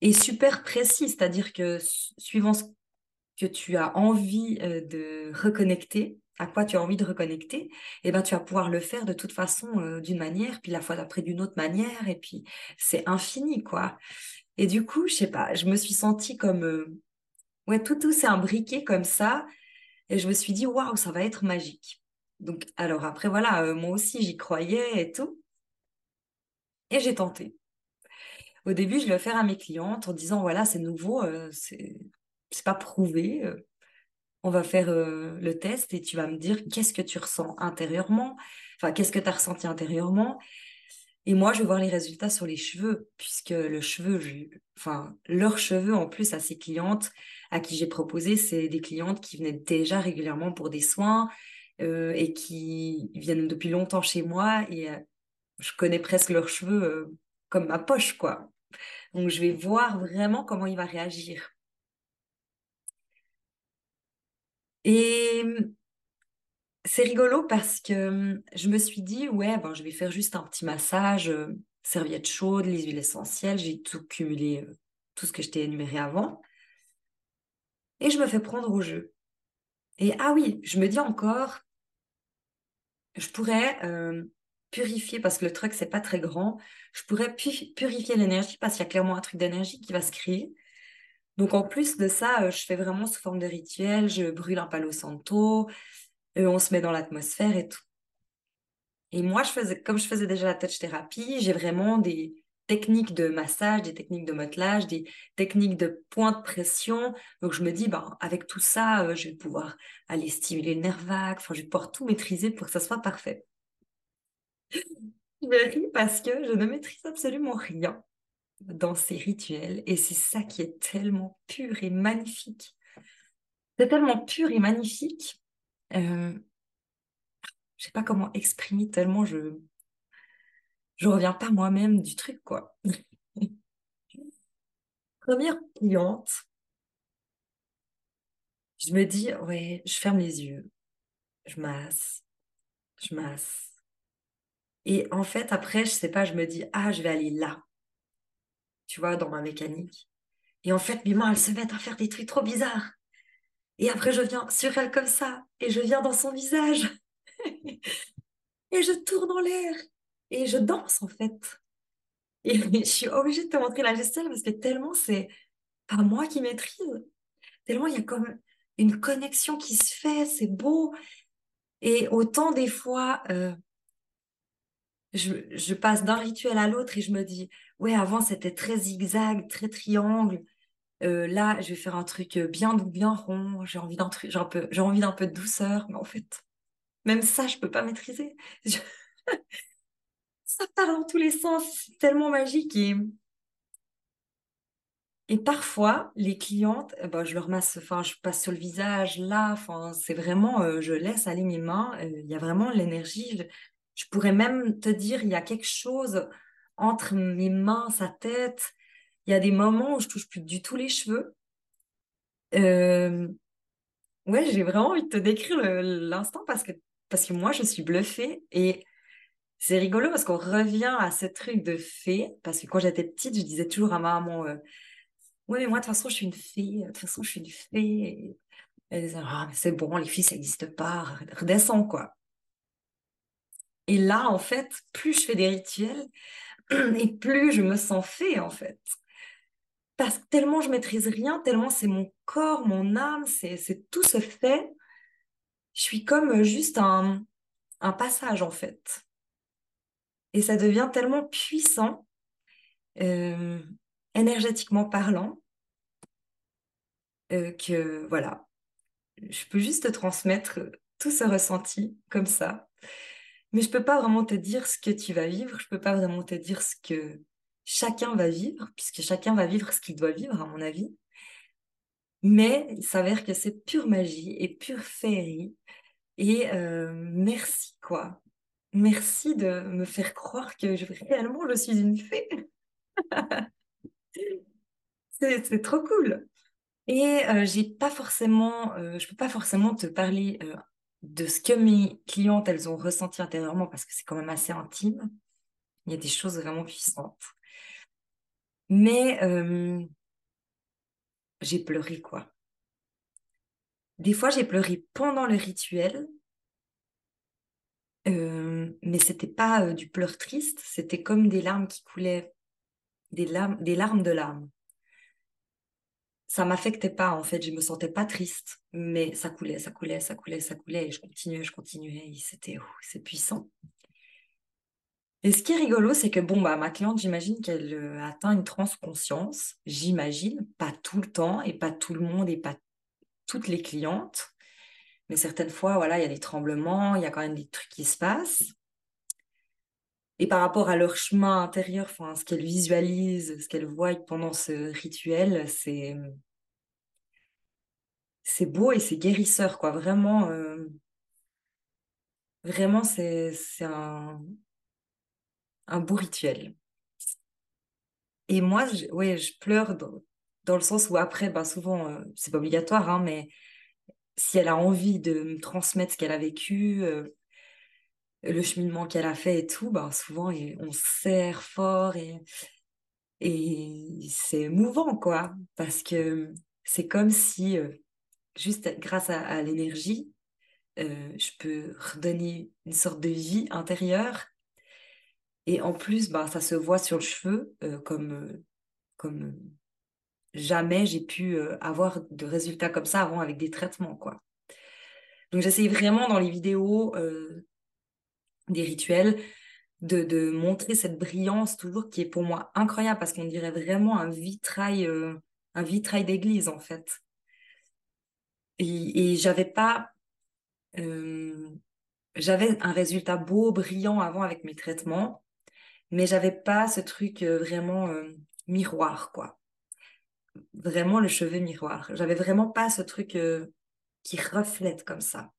[0.00, 1.78] Et super précis, c'est-à-dire que
[2.18, 2.64] suivant ce
[3.38, 7.70] que tu as envie euh, de reconnecter, à quoi tu as envie de reconnecter,
[8.04, 10.80] eh ben, tu vas pouvoir le faire de toute façon euh, d'une manière, puis la
[10.80, 12.44] fois d'après d'une autre manière, et puis
[12.76, 13.96] c'est infini, quoi.
[14.58, 16.98] Et du coup, je sais pas, je me suis sentie comme
[17.66, 19.46] Ouais, tout, tout s'est imbriqué comme ça.
[20.08, 22.02] Et je me suis dit, waouh, ça va être magique.
[22.40, 25.40] Donc, alors après, voilà, euh, moi aussi, j'y croyais et tout.
[26.90, 27.56] Et j'ai tenté.
[28.64, 32.64] Au début, je l'ai offert à mes clientes en disant, voilà, c'est nouveau, euh, c'est
[32.64, 33.42] pas prouvé.
[34.46, 37.56] Euh, on va faire le test et tu vas me dire qu'est-ce que tu ressens
[37.58, 38.36] intérieurement,
[38.80, 40.38] enfin, qu'est-ce que tu as ressenti intérieurement.
[41.28, 44.20] Et moi, je vais voir les résultats sur les cheveux, puisque le cheveu,
[44.78, 47.10] enfin, leurs cheveux en plus à ces clientes
[47.50, 51.28] à qui j'ai proposé, c'est des clientes qui venaient déjà régulièrement pour des soins
[51.80, 54.96] euh, et qui viennent depuis longtemps chez moi et euh,
[55.58, 58.48] je connais presque leurs cheveux euh, comme ma poche, quoi.
[59.12, 61.55] Donc, je vais voir vraiment comment il va réagir.
[64.86, 65.42] Et
[66.84, 70.36] c'est rigolo parce que hum, je me suis dit, ouais, ben, je vais faire juste
[70.36, 74.72] un petit massage, euh, serviette chaude, les huiles essentielles, j'ai tout cumulé, euh,
[75.16, 76.40] tout ce que je t'ai énuméré avant.
[77.98, 79.12] Et je me fais prendre au jeu.
[79.98, 81.58] Et ah oui, je me dis encore,
[83.16, 84.22] je pourrais euh,
[84.70, 86.60] purifier, parce que le truc, c'est pas très grand,
[86.92, 90.12] je pourrais purifier l'énergie parce qu'il y a clairement un truc d'énergie qui va se
[90.12, 90.54] créer.
[91.36, 94.66] Donc en plus de ça, je fais vraiment sous forme de rituel, je brûle un
[94.66, 95.68] palo santo,
[96.36, 97.82] on se met dans l'atmosphère et tout.
[99.12, 102.34] Et moi, je faisais, comme je faisais déjà la touch thérapie, j'ai vraiment des
[102.66, 107.14] techniques de massage, des techniques de motelage, des techniques de point de pression.
[107.40, 109.76] Donc, je me dis, ben, avec tout ça, euh, je vais pouvoir
[110.08, 111.38] aller stimuler le nerf vague.
[111.48, 113.44] Je vais pouvoir tout maîtriser pour que ça soit parfait.
[114.70, 118.02] je ris parce que je ne maîtrise absolument rien
[118.60, 119.82] dans ces rituels.
[119.86, 122.76] Et c'est ça qui est tellement pur et magnifique.
[123.78, 125.42] C'est tellement pur et magnifique.
[125.94, 126.38] Euh,
[127.76, 129.60] je sais pas comment exprimer tellement je
[130.96, 132.74] je reviens pas moi-même du truc quoi.
[135.20, 136.30] Première cliente,
[138.78, 140.70] je me dis ouais, je ferme les yeux,
[141.46, 142.24] je masse,
[143.02, 143.74] je masse.
[144.86, 147.65] Et en fait après, je sais pas, je me dis ah, je vais aller là.
[148.86, 150.08] Tu vois, dans ma mécanique.
[150.64, 152.92] Et en fait, mes mains, elles se mettent à faire des trucs trop bizarres.
[153.78, 156.90] Et après, je viens sur elle comme ça, et je viens dans son visage.
[157.44, 159.74] et je tourne en l'air,
[160.30, 161.60] et je danse en fait.
[162.44, 165.28] Et je suis obligée de te montrer la gestuelle parce que tellement c'est
[165.86, 167.04] pas moi qui maîtrise.
[167.64, 168.38] Tellement il y a comme
[168.78, 170.94] une connexion qui se fait, c'est beau.
[171.82, 173.54] Et autant des fois, euh,
[175.12, 178.78] je, je, passe d'un rituel à l'autre et je me dis, ouais, avant c'était très
[178.78, 180.42] zigzag, très triangle.
[181.02, 183.64] Euh, là, je vais faire un truc bien doux, bien rond.
[183.64, 186.42] J'ai envie d'un truc, j'ai peu, j'ai envie d'un peu de douceur, mais en fait,
[187.04, 188.36] même ça, je peux pas maîtriser.
[190.44, 192.76] ça part dans tous les sens, c'est tellement magique
[195.28, 199.18] et parfois, les clientes, eh ben, je leur masse, enfin, je passe sur le visage
[199.18, 202.70] là, enfin, c'est vraiment, euh, je laisse aller mes mains, euh, il y a vraiment
[202.70, 203.42] l'énergie.
[203.96, 206.28] Je, pourrais même te dire, il y a quelque chose
[206.76, 208.72] entre mes mains, sa tête.
[209.26, 211.34] Il y a des moments où je touche plus du tout les cheveux.
[212.54, 213.28] Euh,
[214.26, 216.72] ouais, j'ai vraiment envie de te décrire l'instant parce que,
[217.08, 218.84] parce que moi, je suis bluffée et
[219.58, 222.30] c'est rigolo parce qu'on revient à ce truc de fée.
[222.42, 224.56] Parce que quand j'étais petite, je disais toujours à ma maman euh,
[225.48, 226.82] Oui, mais moi, de toute façon, je suis une fille.
[226.82, 228.36] De toute façon, je suis une fée.
[228.90, 231.18] elle disait Ah, mais c'est bon, les filles, ça n'existe pas.
[231.32, 232.12] Redescends, quoi.
[233.86, 236.06] Et là, en fait, plus je fais des rituels
[236.70, 238.78] et plus je me sens fée, en fait.
[239.96, 244.20] Parce que tellement je maîtrise rien, tellement c'est mon corps, mon âme, c'est tout se
[244.20, 244.68] fait.
[245.72, 247.24] Je suis comme juste un,
[247.98, 249.02] passage, en fait.
[250.32, 252.06] Et ça devient tellement puissant,
[253.00, 253.58] euh,
[254.14, 255.40] énergétiquement parlant,
[257.32, 258.46] euh, que voilà,
[259.22, 260.60] je peux juste te transmettre
[260.98, 262.68] tout ce ressenti comme ça.
[263.52, 265.94] Mais je peux pas vraiment te dire ce que tu vas vivre, je peux pas
[265.94, 267.20] vraiment te dire ce que
[267.64, 270.94] chacun va vivre, puisque chacun va vivre ce qu'il doit vivre, à mon avis.
[272.22, 275.54] Mais il s'avère que c'est pure magie et pure féerie.
[276.18, 278.20] Et euh, merci, quoi.
[278.72, 280.66] Merci de me faire croire que
[281.06, 282.28] réellement je suis une fée.
[285.10, 286.26] c'est trop cool.
[286.88, 290.54] Et euh, j'ai pas forcément, euh, je peux pas forcément te parler euh,
[291.06, 294.52] de ce que mes clientes elles ont ressenti intérieurement parce que c'est quand même assez
[294.52, 295.10] intime.
[295.86, 297.22] Il y a des choses vraiment puissantes.
[298.68, 299.18] Mais
[301.40, 302.32] j'ai pleuré quoi.
[303.98, 306.08] Des fois j'ai pleuré pendant le rituel
[308.06, 312.32] euh, mais c'était pas euh, du pleur triste, c'était comme des larmes qui coulaient,
[313.10, 314.48] des larmes de larmes.
[316.28, 320.00] Ça m'affectait pas en fait, je me sentais pas triste, mais ça coulait, ça coulait,
[320.00, 323.48] ça coulait, ça coulait, et je continuais, je continuais, c'était, c'est puissant.
[325.22, 328.32] Et ce qui est rigolo, c'est que bon, bah, ma cliente, j'imagine qu'elle euh, atteint
[328.32, 332.56] une transconscience, j'imagine, pas tout le temps, et pas tout le monde, et pas
[333.26, 334.28] toutes les clientes.
[335.08, 337.48] Mais certaines fois, voilà, il y a des tremblements, il y a quand même des
[337.48, 338.52] trucs qui se passent.
[340.18, 344.32] Et par rapport à leur chemin intérieur, enfin, ce qu'elles visualisent, ce qu'elles voient pendant
[344.32, 345.94] ce rituel, c'est
[348.22, 349.70] c'est beau et c'est guérisseur, quoi.
[349.70, 350.66] Vraiment, euh,
[352.44, 354.20] vraiment, c'est un,
[355.68, 356.56] un beau rituel.
[358.28, 362.38] Et moi, je, je pleure dans, le sens où après, ben souvent, euh, c'est pas
[362.38, 363.28] obligatoire, hein, mais
[364.16, 367.08] si elle a envie de me transmettre ce qu'elle a vécu, euh,
[368.22, 372.22] le cheminement qu'elle a fait et tout, ben souvent on se serre fort et,
[374.10, 377.70] c'est émouvant, quoi, parce que c'est comme si, euh,
[378.36, 380.12] juste grâce à, l'énergie,
[380.78, 384.26] euh, je peux redonner une sorte de vie intérieure.
[385.46, 388.42] Et en plus, ben, ça se voit sur le cheveu comme,
[388.98, 389.34] comme
[390.36, 394.22] jamais j'ai pu euh, avoir de résultats comme ça avant avec des traitements, quoi.
[395.32, 397.44] Donc j'essaye vraiment dans les vidéos euh,
[398.48, 399.20] des rituels,
[399.80, 403.98] de, de, montrer cette brillance toujours qui est pour moi incroyable parce qu'on dirait vraiment
[403.98, 405.14] un vitrail, euh,
[405.54, 407.00] un vitrail d'église en fait.
[408.58, 409.90] Et, et j'avais pas,
[410.78, 411.50] euh,
[412.14, 415.22] j'avais un résultat beau, brillant avant avec mes traitements,
[415.90, 417.90] mais j'avais pas ce truc euh, vraiment
[418.46, 419.38] miroir quoi.
[420.54, 421.90] Vraiment le cheveu miroir.
[421.94, 423.16] J'avais vraiment pas ce truc
[424.02, 425.32] qui reflète comme ça.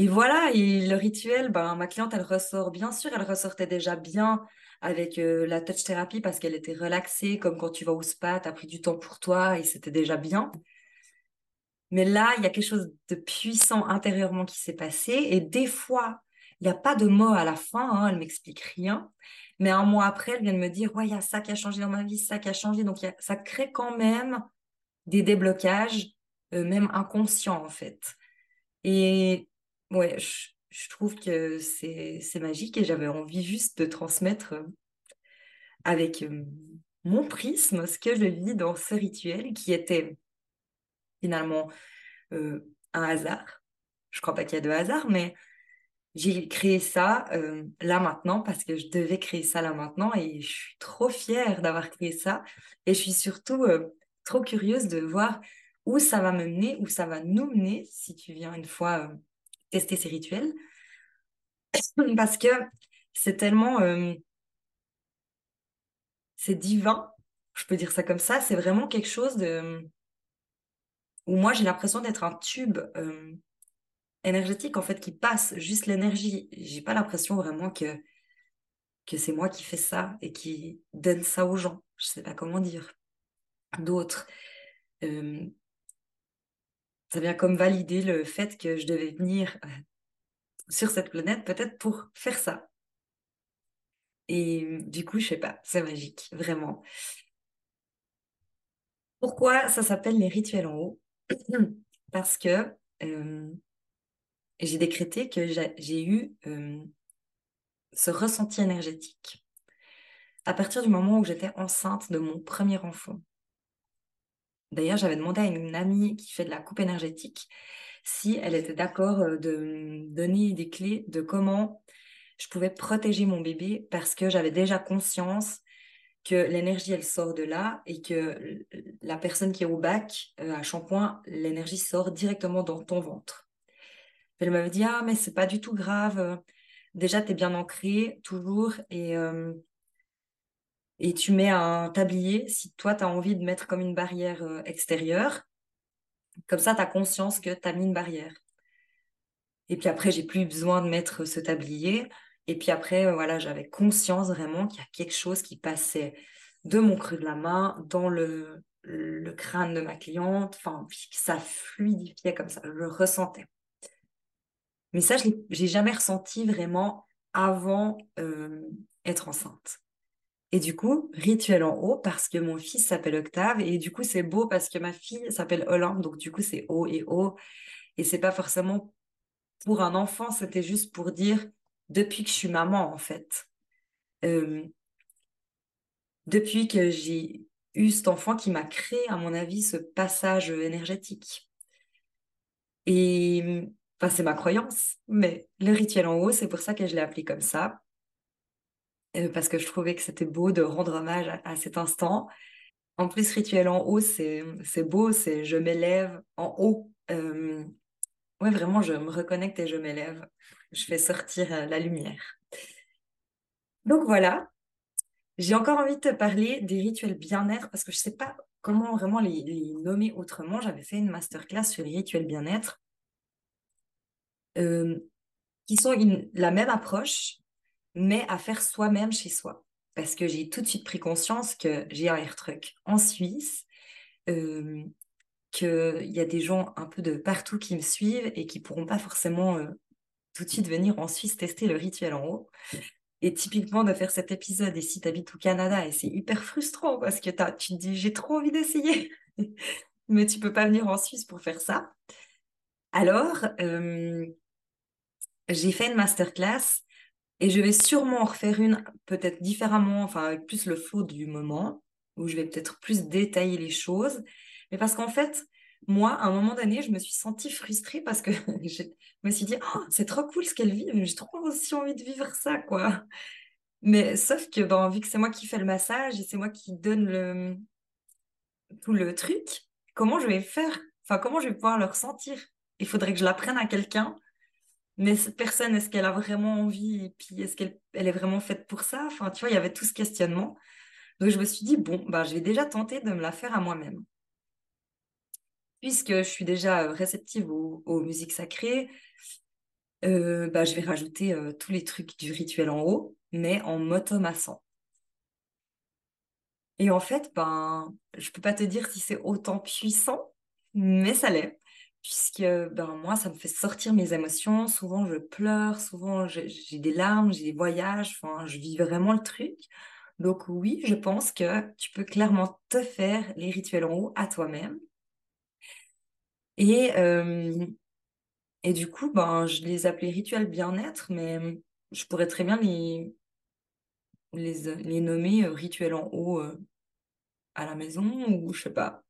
[0.00, 3.96] Et voilà, et le rituel, ben, ma cliente, elle ressort, bien sûr, elle ressortait déjà
[3.96, 4.46] bien
[4.80, 8.40] avec euh, la touch thérapie parce qu'elle était relaxée, comme quand tu vas au spa,
[8.40, 10.52] tu as pris du temps pour toi et c'était déjà bien.
[11.90, 15.66] Mais là, il y a quelque chose de puissant intérieurement qui s'est passé et des
[15.66, 16.22] fois,
[16.62, 19.12] il n'y a pas de mots à la fin, hein, elle m'explique rien.
[19.58, 21.52] Mais un mois après, elle vient de me dire, ouais, il y a ça qui
[21.52, 22.84] a changé dans ma vie, ça qui a changé.
[22.84, 24.42] Donc, ça crée quand même
[25.04, 26.06] des déblocages,
[26.54, 28.16] euh, même inconscients en fait.
[28.82, 29.49] Et
[29.90, 34.62] ouais, je, trouve que c'est magique et j'avais envie juste de transmettre euh,
[35.84, 36.44] avec euh,
[37.04, 40.16] mon prisme ce que je vis dans ce rituel qui était
[41.20, 41.70] finalement
[42.30, 42.62] un
[43.02, 43.62] hasard.
[44.10, 45.34] Je crois pas qu'il y a de hasard, mais
[46.14, 47.24] j'ai créé ça
[47.80, 51.60] là maintenant parce que je devais créer ça là maintenant et je suis trop fière
[51.62, 52.44] d'avoir créé ça
[52.86, 53.66] et je suis surtout
[54.24, 55.40] trop curieuse de voir
[55.86, 59.08] où ça va me mener, où ça va nous mener si tu viens une fois
[59.10, 59.14] euh,
[59.70, 60.52] tester ces rituels.
[62.16, 62.48] Parce que
[63.12, 63.80] c'est tellement...
[63.80, 64.14] Euh,
[66.36, 67.12] c'est divin,
[67.52, 69.86] je peux dire ça comme ça, c'est vraiment quelque chose de...
[71.26, 73.34] où moi j'ai l'impression d'être un tube euh,
[74.24, 76.48] énergétique en fait qui passe juste l'énergie.
[76.52, 78.02] J'ai pas l'impression vraiment que
[79.06, 81.82] que c'est moi qui fais ça et qui donne ça aux gens.
[81.96, 82.94] Je sais pas comment dire
[83.78, 84.26] d'autres.
[85.02, 85.46] Euh,
[87.12, 89.68] ça vient comme valider le fait que je devais venir euh,
[90.68, 92.68] sur cette planète peut-être pour faire ça.
[94.28, 96.82] Et du coup, je sais pas, c'est magique, vraiment.
[99.18, 101.00] Pourquoi ça s'appelle les rituels en haut?
[102.12, 102.72] Parce que
[104.60, 106.36] j'ai décrété que j'ai eu
[107.92, 109.44] ce ressenti énergétique
[110.44, 113.20] à partir du moment où j'étais enceinte de mon premier enfant.
[114.72, 117.48] D'ailleurs, j'avais demandé à une amie qui fait de la coupe énergétique
[118.04, 121.82] si elle était d'accord euh, de me donner des clés de comment
[122.38, 125.58] je pouvais protéger mon bébé parce que j'avais déjà conscience
[126.24, 128.64] que l'énergie, elle sort de là et que
[129.02, 133.48] la personne qui est au bac, euh, à shampoing, l'énergie sort directement dans ton ventre.
[134.38, 136.40] Elle m'avait dit, ah, mais c'est pas du tout grave.
[136.94, 139.52] Déjà, tu es bien ancré, toujours, et euh,
[141.00, 144.42] et tu mets un tablier si toi, tu as envie de mettre comme une barrière
[144.42, 145.42] euh, extérieure.
[146.46, 148.34] Comme ça, tu as conscience que tu as mis une barrière.
[149.70, 152.06] Et puis après, j'ai plus besoin de mettre ce tablier.
[152.46, 156.14] Et puis après, euh, voilà, j'avais conscience vraiment qu'il y a quelque chose qui passait
[156.64, 158.62] de mon creux de la main dans le,
[159.38, 160.56] crâne de ma cliente.
[160.56, 162.60] Enfin, ça fluidifiait comme ça.
[162.62, 163.46] Je le ressentais.
[164.92, 168.60] Mais ça, je n'ai jamais ressenti vraiment avant euh,
[169.06, 169.80] être enceinte.
[170.52, 174.02] Et du coup, rituel en haut parce que mon fils s'appelle Octave et du coup
[174.02, 177.36] c'est beau parce que ma fille s'appelle Olympe, donc du coup c'est haut et haut.
[177.96, 178.92] Et c'est pas forcément
[179.64, 181.46] pour un enfant, c'était juste pour dire
[181.88, 183.46] depuis que je suis maman en fait.
[184.24, 184.64] Euh,
[186.26, 191.48] depuis que j'ai eu cet enfant qui m'a créé, à mon avis, ce passage énergétique.
[192.86, 193.68] Et
[194.00, 197.00] enfin, c'est ma croyance, mais le rituel en haut, c'est pour ça que je l'ai
[197.00, 197.80] appelé comme ça.
[199.16, 202.28] Euh, parce que je trouvais que c'était beau de rendre hommage à, cet instant.
[202.96, 204.44] En plus, rituel en haut, c'est
[204.84, 206.90] beau, c'est je m'élève en haut.
[207.10, 207.64] Euh,
[208.40, 210.26] ouais, vraiment, je me reconnecte et je m'élève.
[210.72, 212.38] Je fais sortir euh, la lumière.
[213.84, 214.50] Donc voilà,
[215.38, 218.36] j'ai encore envie de te parler des rituels bien-être parce que je ne sais pas
[218.60, 220.60] comment vraiment les, nommer autrement.
[220.60, 222.80] J'avais fait une masterclass sur les rituels bien-être
[224.54, 227.39] qui sont une, la même approche,
[227.94, 229.64] mais à faire soi-même chez soi.
[229.94, 233.64] Parce que j'ai tout de suite pris conscience que j'ai un air truck en Suisse,
[234.28, 234.82] euh,
[235.50, 238.86] qu'il y a des gens un peu de partout qui me suivent et qui pourront
[238.86, 239.58] pas forcément
[240.34, 242.50] tout de suite venir en Suisse tester le rituel en haut.
[243.22, 246.42] Et typiquement de faire cet épisode, et si tu habites au Canada, et c'est hyper
[246.42, 249.12] frustrant parce que tu te dis j'ai trop envie d'essayer,
[250.08, 251.92] mais tu peux pas venir en Suisse pour faire ça.
[252.92, 253.44] Alors,
[255.48, 256.82] j'ai fait une masterclass
[257.40, 261.26] et je vais sûrement en refaire une peut-être différemment, enfin avec plus le flow du
[261.26, 261.82] moment,
[262.16, 264.22] où je vais peut-être plus détailler les choses.
[264.70, 265.44] Mais parce qu'en fait,
[265.86, 268.30] moi, à un moment donné, je me suis sentie frustrée parce que
[268.64, 268.82] je
[269.24, 271.94] me suis dit, oh, c'est trop cool ce qu'elle vit, mais j'ai trop aussi envie
[271.94, 273.04] de vivre ça, quoi.
[273.82, 276.50] Mais sauf que, ben, vu que c'est moi qui fais le massage et c'est moi
[276.50, 277.56] qui donne le...
[278.82, 279.62] tout le truc,
[279.94, 280.78] comment je vais faire?
[281.04, 282.38] Enfin, comment je vais pouvoir le ressentir?
[282.78, 284.14] Il faudrait que je l'apprenne à quelqu'un.
[285.00, 288.40] Mais cette personne, est-ce qu'elle a vraiment envie Et puis, est-ce qu'elle elle est vraiment
[288.40, 289.04] faite pour ça?
[289.06, 290.56] Enfin, tu vois, il y avait tout ce questionnement.
[291.20, 293.54] Donc, je me suis dit, bon, bah, je vais déjà tenter de me la faire
[293.54, 294.04] à moi-même
[295.80, 298.90] puisque je suis déjà euh, réceptive aux, musiques sacrées,
[300.02, 304.62] bah, je vais rajouter euh, tous les trucs du rituel en haut, mais en m'automassant.
[306.78, 310.32] Et en fait, ben, je peux pas te dire si c'est autant puissant,
[310.72, 311.59] mais ça l'est.
[312.02, 314.66] Puisque ben, moi, ça me fait sortir mes émotions.
[314.68, 318.18] Souvent, je pleure, souvent, j'ai des larmes, j'ai des voyages.
[318.22, 319.56] Enfin, je vis vraiment le truc.
[320.18, 324.26] Donc oui, je pense que tu peux clairement te faire les rituels en haut à
[324.26, 324.78] toi-même.
[326.56, 327.66] Et, euh,
[328.62, 331.38] et du coup, ben, je les appelais rituels bien-être, mais
[331.92, 333.14] je pourrais très bien les,
[334.32, 336.58] les, les nommer euh, rituels en haut euh,
[337.54, 339.04] à la maison, ou je sais pas.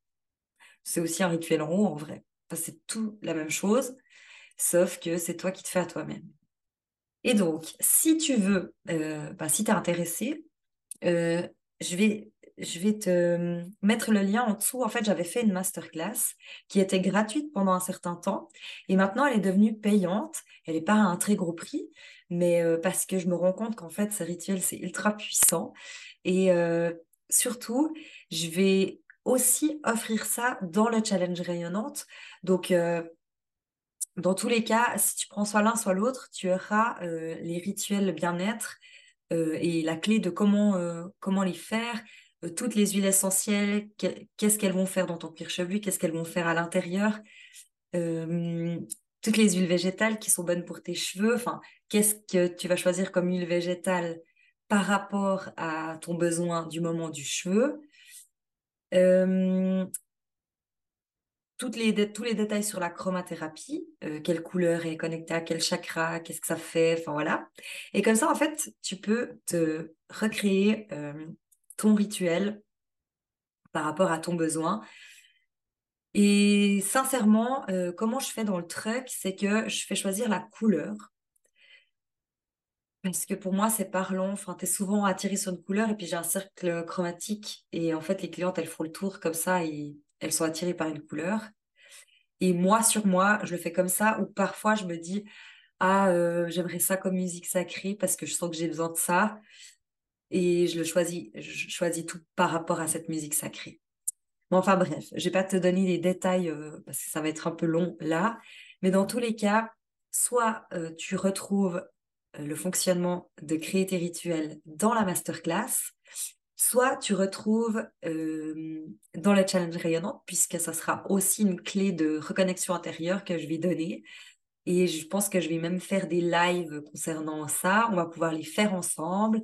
[0.83, 2.23] C'est aussi un rituel en haut en vrai.
[2.55, 3.95] C'est tout la même chose,
[4.57, 6.23] sauf que c'est toi qui te fais à toi-même.
[7.23, 10.43] Et donc, si tu veux, ben, si tu es intéressé,
[11.03, 12.31] je vais
[12.61, 14.83] je vais te euh, mettre le lien en dessous.
[14.83, 16.35] En fait, j'avais fait une masterclass
[16.67, 18.49] qui était gratuite pendant un certain temps
[18.87, 20.37] et maintenant elle est devenue payante.
[20.65, 21.89] Elle n'est pas à un très gros prix,
[22.29, 25.73] mais euh, parce que je me rends compte qu'en fait, ce rituel, c'est ultra puissant.
[26.23, 26.93] Et euh,
[27.29, 27.93] surtout,
[28.31, 32.05] je vais aussi offrir ça dans le challenge rayonnante.
[32.43, 32.73] Donc,
[34.17, 38.13] dans tous les cas, si tu prends soit l'un, soit l'autre, tu auras les rituels
[38.13, 38.77] bien-être
[39.31, 40.75] et la clé de comment,
[41.19, 42.01] comment les faire,
[42.43, 46.13] euh, toutes les huiles essentielles, qu'est-ce qu'elles vont faire dans ton cuir chevelu, qu'est-ce qu'elles
[46.13, 47.19] vont faire à l'intérieur,
[47.95, 48.79] euh,
[49.21, 52.75] toutes les huiles végétales qui sont bonnes pour tes cheveux, enfin, qu'est-ce que tu vas
[52.75, 54.19] choisir comme huile végétale
[54.67, 57.81] par rapport à ton besoin du moment du cheveu.
[58.93, 59.85] Euh,
[61.61, 63.85] toutes les tous les détails sur la chromathérapie,
[64.23, 67.47] quelle couleur est connectée à quel chakra, qu'est-ce que ça fait, enfin voilà.
[67.93, 70.87] Et comme ça, en fait, tu peux te recréer
[71.77, 72.63] ton rituel
[73.71, 74.81] par rapport à ton besoin.
[76.15, 80.39] Et sincèrement, euh, comment je fais dans le truc, c'est que je fais choisir la
[80.39, 80.95] couleur.
[83.03, 84.31] Parce que pour moi, c'est parlant.
[84.31, 87.65] Enfin, tu es souvent attiré sur une couleur et puis j'ai un cercle chromatique.
[87.71, 90.73] Et en fait, les clientes, elles font le tour comme ça et elles sont attirées
[90.73, 91.41] par une couleur.
[92.39, 94.19] Et moi, sur moi, je le fais comme ça.
[94.19, 95.25] Ou parfois, je me dis,
[95.79, 98.97] ah, euh, j'aimerais ça comme musique sacrée parce que je sens que j'ai besoin de
[98.97, 99.39] ça
[100.29, 103.81] et je le choisis, je choisis tout par rapport à cette musique sacrée.
[104.49, 107.29] Bon, enfin bref, je vais pas te donner les détails euh, parce que ça va
[107.29, 108.39] être un peu long là,
[108.81, 109.71] mais dans tous les cas,
[110.11, 111.83] soit euh, tu retrouves
[112.37, 115.93] le fonctionnement de créer tes rituels dans la masterclass,
[116.69, 122.75] soit tu retrouves dans le challenge rayonnant, puisque ça sera aussi une clé de reconnexion
[122.75, 124.03] intérieure que je vais donner.
[124.67, 127.89] Et je pense que je vais même faire des lives concernant ça.
[127.91, 129.41] On va pouvoir les faire ensemble.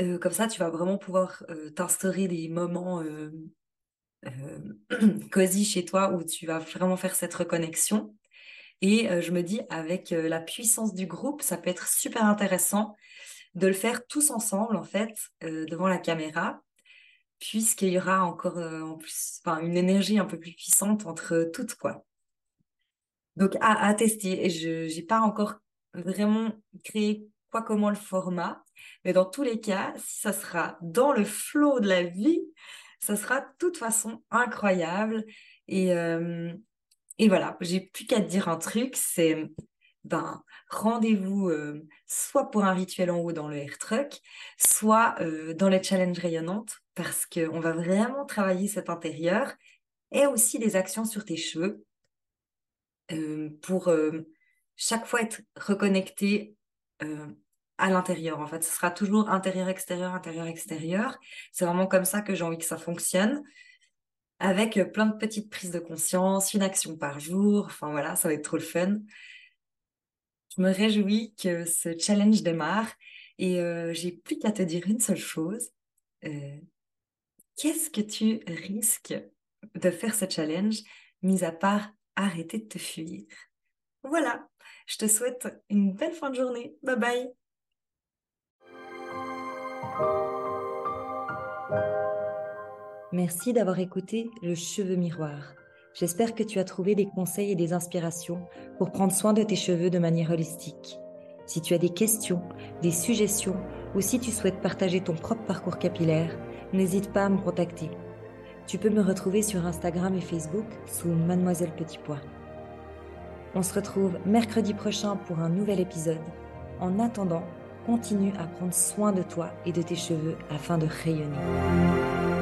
[0.00, 3.30] Euh, comme ça, tu vas vraiment pouvoir euh, t'instaurer des moments euh,
[5.32, 8.14] cosy chez toi où tu vas vraiment faire cette reconnexion.
[8.80, 12.94] Et je me dis, avec la puissance du groupe, ça peut être super intéressant
[13.58, 16.62] de le faire tous ensemble, en fait, devant la caméra,
[17.38, 22.04] puisqu'il y aura encore en plus une énergie un peu plus puissante entre toutes, quoi.
[23.36, 24.48] Donc, à, à tester.
[24.50, 25.54] Je n'ai pas encore
[25.94, 26.52] vraiment
[26.84, 28.62] créé quoi comment le format,
[29.04, 32.42] mais dans tous les cas, si ça sera dans le flot de la vie,
[33.00, 35.24] ça sera de toute façon incroyable.
[35.66, 36.52] Et, euh,
[37.18, 39.50] et voilà, j'ai plus qu'à te dire un truc, c'est
[40.08, 44.20] ben, rendez-vous euh, soit pour un rituel en haut dans le air truck,
[44.58, 49.54] soit euh, dans les challenges rayonnantes, parce qu'on va vraiment travailler cet intérieur
[50.10, 51.84] et aussi des actions sur tes cheveux
[53.62, 53.90] pour
[54.76, 56.56] chaque fois être reconnecté
[57.78, 58.40] à l'intérieur.
[58.40, 61.18] En fait, ce sera toujours intérieur-extérieur, intérieur-extérieur.
[61.52, 63.42] C'est vraiment comme ça que j'ai envie que ça fonctionne,
[64.40, 67.66] avec euh, plein de petites prises de conscience, une action par jour.
[67.66, 68.98] Enfin voilà, ça va être trop le fun.
[70.56, 72.92] Je me réjouis que ce challenge démarre
[73.38, 75.70] et euh, j'ai plus qu'à te dire une seule chose.
[76.24, 76.58] Euh,
[77.56, 79.14] qu'est-ce que tu risques
[79.74, 80.78] de faire ce challenge,
[81.22, 83.24] mis à part arrêter de te fuir?
[84.02, 84.48] Voilà,
[84.86, 86.74] je te souhaite une belle fin de journée.
[86.82, 87.32] Bye bye
[93.12, 95.57] Merci d'avoir écouté Le Cheveu Miroir.
[95.98, 98.46] J'espère que tu as trouvé des conseils et des inspirations
[98.78, 101.00] pour prendre soin de tes cheveux de manière holistique.
[101.44, 102.40] Si tu as des questions,
[102.82, 103.56] des suggestions
[103.96, 106.38] ou si tu souhaites partager ton propre parcours capillaire,
[106.72, 107.90] n'hésite pas à me contacter.
[108.68, 112.20] Tu peux me retrouver sur Instagram et Facebook sous Mademoiselle Petit Pois.
[113.56, 116.22] On se retrouve mercredi prochain pour un nouvel épisode.
[116.78, 117.42] En attendant,
[117.86, 122.37] continue à prendre soin de toi et de tes cheveux afin de rayonner.